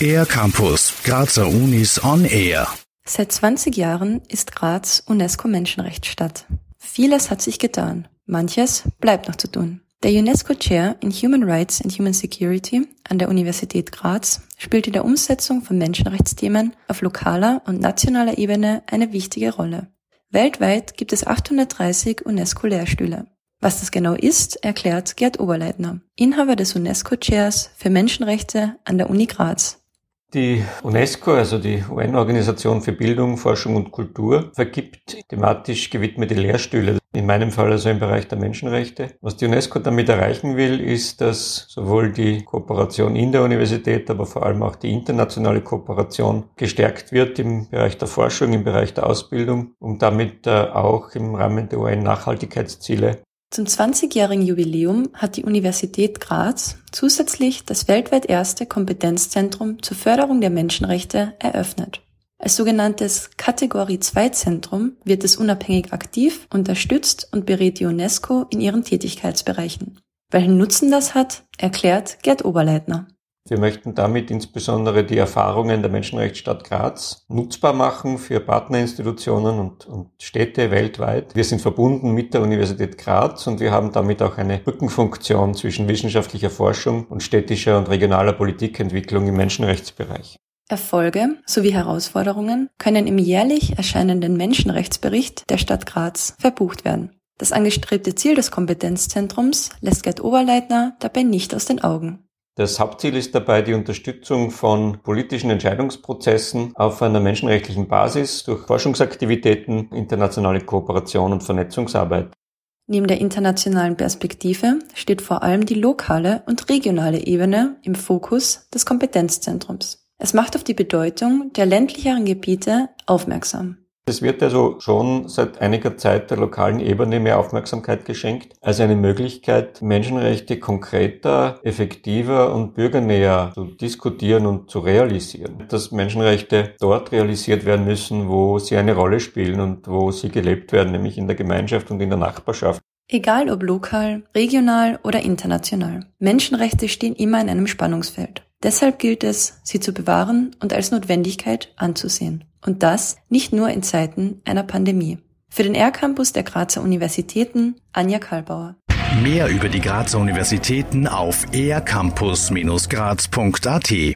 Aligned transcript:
Air 0.00 0.26
Campus, 0.26 0.92
Grazer 1.04 1.48
Unis 1.48 2.02
on 2.04 2.24
Air. 2.24 2.68
Seit 3.04 3.32
20 3.32 3.76
Jahren 3.76 4.20
ist 4.28 4.54
Graz 4.54 5.02
UNESCO-Menschenrechtsstadt. 5.06 6.46
Vieles 6.76 7.30
hat 7.30 7.42
sich 7.42 7.58
getan. 7.58 8.08
Manches 8.26 8.84
bleibt 9.00 9.28
noch 9.28 9.36
zu 9.36 9.50
tun. 9.50 9.80
Der 10.02 10.12
UNESCO 10.12 10.54
Chair 10.54 10.96
in 11.00 11.10
Human 11.10 11.42
Rights 11.42 11.80
and 11.80 11.92
Human 11.98 12.12
Security 12.12 12.86
an 13.08 13.18
der 13.18 13.28
Universität 13.28 13.90
Graz 13.92 14.42
spielt 14.58 14.86
in 14.86 14.92
der 14.92 15.04
Umsetzung 15.04 15.62
von 15.62 15.78
Menschenrechtsthemen 15.78 16.76
auf 16.88 17.00
lokaler 17.00 17.62
und 17.66 17.80
nationaler 17.80 18.38
Ebene 18.38 18.82
eine 18.86 19.12
wichtige 19.12 19.54
Rolle. 19.54 19.88
Weltweit 20.30 20.96
gibt 20.96 21.12
es 21.12 21.26
830 21.26 22.26
UNESCO-Lehrstühle. 22.26 23.26
Was 23.60 23.80
das 23.80 23.90
genau 23.90 24.12
ist, 24.12 24.62
erklärt 24.64 25.16
Gerd 25.16 25.40
Oberleitner, 25.40 26.00
Inhaber 26.14 26.56
des 26.56 26.76
UNESCO-Chairs 26.76 27.70
für 27.76 27.90
Menschenrechte 27.90 28.76
an 28.84 28.98
der 28.98 29.08
Uni 29.08 29.26
Graz. 29.26 29.82
Die 30.34 30.62
UNESCO, 30.82 31.34
also 31.34 31.58
die 31.58 31.82
UN-Organisation 31.88 32.82
für 32.82 32.92
Bildung, 32.92 33.38
Forschung 33.38 33.76
und 33.76 33.92
Kultur, 33.92 34.50
vergibt 34.54 35.16
thematisch 35.28 35.88
gewidmete 35.88 36.34
Lehrstühle, 36.34 36.98
in 37.14 37.26
meinem 37.26 37.52
Fall 37.52 37.72
also 37.72 37.88
im 37.88 38.00
Bereich 38.00 38.28
der 38.28 38.36
Menschenrechte. 38.36 39.14
Was 39.22 39.36
die 39.36 39.46
UNESCO 39.46 39.78
damit 39.78 40.08
erreichen 40.08 40.56
will, 40.56 40.80
ist, 40.80 41.20
dass 41.20 41.66
sowohl 41.68 42.12
die 42.12 42.42
Kooperation 42.42 43.16
in 43.16 43.32
der 43.32 43.42
Universität, 43.42 44.10
aber 44.10 44.26
vor 44.26 44.44
allem 44.44 44.62
auch 44.62 44.76
die 44.76 44.92
internationale 44.92 45.62
Kooperation 45.62 46.50
gestärkt 46.56 47.12
wird 47.12 47.38
im 47.38 47.70
Bereich 47.70 47.96
der 47.96 48.08
Forschung, 48.08 48.52
im 48.52 48.64
Bereich 48.64 48.92
der 48.92 49.06
Ausbildung, 49.06 49.74
um 49.78 49.98
damit 49.98 50.46
äh, 50.46 50.50
auch 50.50 51.14
im 51.14 51.34
Rahmen 51.36 51.68
der 51.68 51.78
UN-Nachhaltigkeitsziele 51.78 53.22
zum 53.50 53.64
20-jährigen 53.64 54.44
Jubiläum 54.44 55.10
hat 55.14 55.36
die 55.36 55.44
Universität 55.44 56.20
Graz 56.20 56.76
zusätzlich 56.92 57.64
das 57.64 57.88
weltweit 57.88 58.26
erste 58.26 58.66
Kompetenzzentrum 58.66 59.82
zur 59.82 59.96
Förderung 59.96 60.40
der 60.40 60.50
Menschenrechte 60.50 61.34
eröffnet. 61.38 62.02
Als 62.38 62.56
sogenanntes 62.56 63.30
Kategorie 63.36 63.98
2 63.98 64.28
Zentrum 64.30 64.96
wird 65.04 65.24
es 65.24 65.36
unabhängig 65.36 65.92
aktiv, 65.92 66.46
unterstützt 66.52 67.28
und 67.32 67.46
berät 67.46 67.80
die 67.80 67.86
UNESCO 67.86 68.46
in 68.50 68.60
ihren 68.60 68.84
Tätigkeitsbereichen. 68.84 70.00
Welchen 70.30 70.58
Nutzen 70.58 70.90
das 70.90 71.14
hat, 71.14 71.44
erklärt 71.56 72.22
Gerd 72.22 72.44
Oberleitner. 72.44 73.06
Wir 73.48 73.58
möchten 73.58 73.94
damit 73.94 74.30
insbesondere 74.30 75.04
die 75.04 75.16
Erfahrungen 75.16 75.80
der 75.80 75.90
Menschenrechtsstadt 75.90 76.64
Graz 76.64 77.24
nutzbar 77.28 77.72
machen 77.72 78.18
für 78.18 78.40
Partnerinstitutionen 78.40 79.60
und, 79.60 79.86
und, 79.86 80.10
Städte 80.20 80.70
weltweit. 80.70 81.34
Wir 81.34 81.44
sind 81.44 81.62
verbunden 81.62 82.10
mit 82.12 82.34
der 82.34 82.42
Universität 82.42 82.98
Graz 82.98 83.46
und 83.46 83.60
wir 83.60 83.70
haben 83.70 83.92
damit 83.92 84.20
auch 84.22 84.36
eine 84.38 84.58
Brückenfunktion 84.58 85.54
zwischen 85.54 85.88
wissenschaftlicher 85.88 86.50
Forschung 86.50 87.06
und 87.06 87.22
städtischer 87.22 87.78
und 87.78 87.88
regionaler 87.88 88.32
Politikentwicklung 88.32 89.28
im 89.28 89.36
Menschenrechtsbereich. 89.36 90.38
Erfolge 90.68 91.36
sowie 91.46 91.72
Herausforderungen 91.72 92.70
können 92.78 93.06
im 93.06 93.18
jährlich 93.18 93.78
erscheinenden 93.78 94.36
Menschenrechtsbericht 94.36 95.48
der 95.48 95.58
Stadt 95.58 95.86
Graz 95.86 96.34
verbucht 96.40 96.84
werden. 96.84 97.12
Das 97.38 97.52
angestrebte 97.52 98.14
Ziel 98.14 98.34
des 98.34 98.50
Kompetenzzentrums 98.50 99.70
lässt 99.80 100.02
Gerd 100.02 100.24
Oberleitner 100.24 100.96
dabei 101.00 101.22
nicht 101.22 101.54
aus 101.54 101.66
den 101.66 101.84
Augen. 101.84 102.25
Das 102.58 102.80
Hauptziel 102.80 103.16
ist 103.16 103.34
dabei 103.34 103.60
die 103.60 103.74
Unterstützung 103.74 104.50
von 104.50 105.02
politischen 105.02 105.50
Entscheidungsprozessen 105.50 106.74
auf 106.74 107.02
einer 107.02 107.20
menschenrechtlichen 107.20 107.86
Basis 107.86 108.44
durch 108.44 108.66
Forschungsaktivitäten, 108.66 109.90
internationale 109.92 110.62
Kooperation 110.62 111.32
und 111.32 111.42
Vernetzungsarbeit. 111.42 112.32
Neben 112.86 113.08
der 113.08 113.20
internationalen 113.20 113.98
Perspektive 113.98 114.78
steht 114.94 115.20
vor 115.20 115.42
allem 115.42 115.66
die 115.66 115.74
lokale 115.74 116.44
und 116.46 116.70
regionale 116.70 117.26
Ebene 117.26 117.76
im 117.82 117.94
Fokus 117.94 118.70
des 118.72 118.86
Kompetenzzentrums. 118.86 120.08
Es 120.16 120.32
macht 120.32 120.56
auf 120.56 120.64
die 120.64 120.72
Bedeutung 120.72 121.52
der 121.52 121.66
ländlicheren 121.66 122.24
Gebiete 122.24 122.88
aufmerksam. 123.04 123.85
Es 124.08 124.22
wird 124.22 124.40
also 124.40 124.78
schon 124.78 125.28
seit 125.28 125.60
einiger 125.60 125.96
Zeit 125.96 126.30
der 126.30 126.38
lokalen 126.38 126.78
Ebene 126.78 127.18
mehr 127.18 127.40
Aufmerksamkeit 127.40 128.04
geschenkt, 128.04 128.54
als 128.60 128.78
eine 128.78 128.94
Möglichkeit, 128.94 129.82
Menschenrechte 129.82 130.60
konkreter, 130.60 131.58
effektiver 131.64 132.54
und 132.54 132.74
bürgernäher 132.74 133.50
zu 133.52 133.64
diskutieren 133.64 134.46
und 134.46 134.70
zu 134.70 134.78
realisieren. 134.78 135.64
Dass 135.68 135.90
Menschenrechte 135.90 136.74
dort 136.78 137.10
realisiert 137.10 137.64
werden 137.64 137.84
müssen, 137.84 138.28
wo 138.28 138.60
sie 138.60 138.76
eine 138.76 138.94
Rolle 138.94 139.18
spielen 139.18 139.58
und 139.58 139.88
wo 139.88 140.12
sie 140.12 140.28
gelebt 140.28 140.70
werden, 140.70 140.92
nämlich 140.92 141.18
in 141.18 141.26
der 141.26 141.34
Gemeinschaft 141.34 141.90
und 141.90 142.00
in 142.00 142.10
der 142.10 142.18
Nachbarschaft. 142.18 142.80
Egal 143.08 143.50
ob 143.50 143.64
lokal, 143.64 144.22
regional 144.36 145.00
oder 145.02 145.22
international. 145.22 146.06
Menschenrechte 146.20 146.88
stehen 146.88 147.16
immer 147.16 147.40
in 147.40 147.50
einem 147.50 147.66
Spannungsfeld. 147.66 148.44
Deshalb 148.62 149.00
gilt 149.00 149.24
es, 149.24 149.60
sie 149.64 149.80
zu 149.80 149.92
bewahren 149.92 150.54
und 150.60 150.72
als 150.72 150.92
Notwendigkeit 150.92 151.72
anzusehen. 151.76 152.44
Und 152.66 152.82
das 152.82 153.16
nicht 153.28 153.52
nur 153.52 153.70
in 153.70 153.82
Zeiten 153.82 154.40
einer 154.44 154.64
Pandemie. 154.64 155.18
Für 155.48 155.62
den 155.62 155.74
R-Campus 155.74 156.32
der 156.32 156.42
Grazer 156.42 156.82
Universitäten 156.82 157.76
Anja 157.92 158.18
Kalbauer. 158.18 158.74
Mehr 159.22 159.48
über 159.48 159.68
die 159.68 159.80
Grazer 159.80 160.18
Universitäten 160.18 161.06
auf 161.06 161.46
ercampus-graz.at 161.54 164.14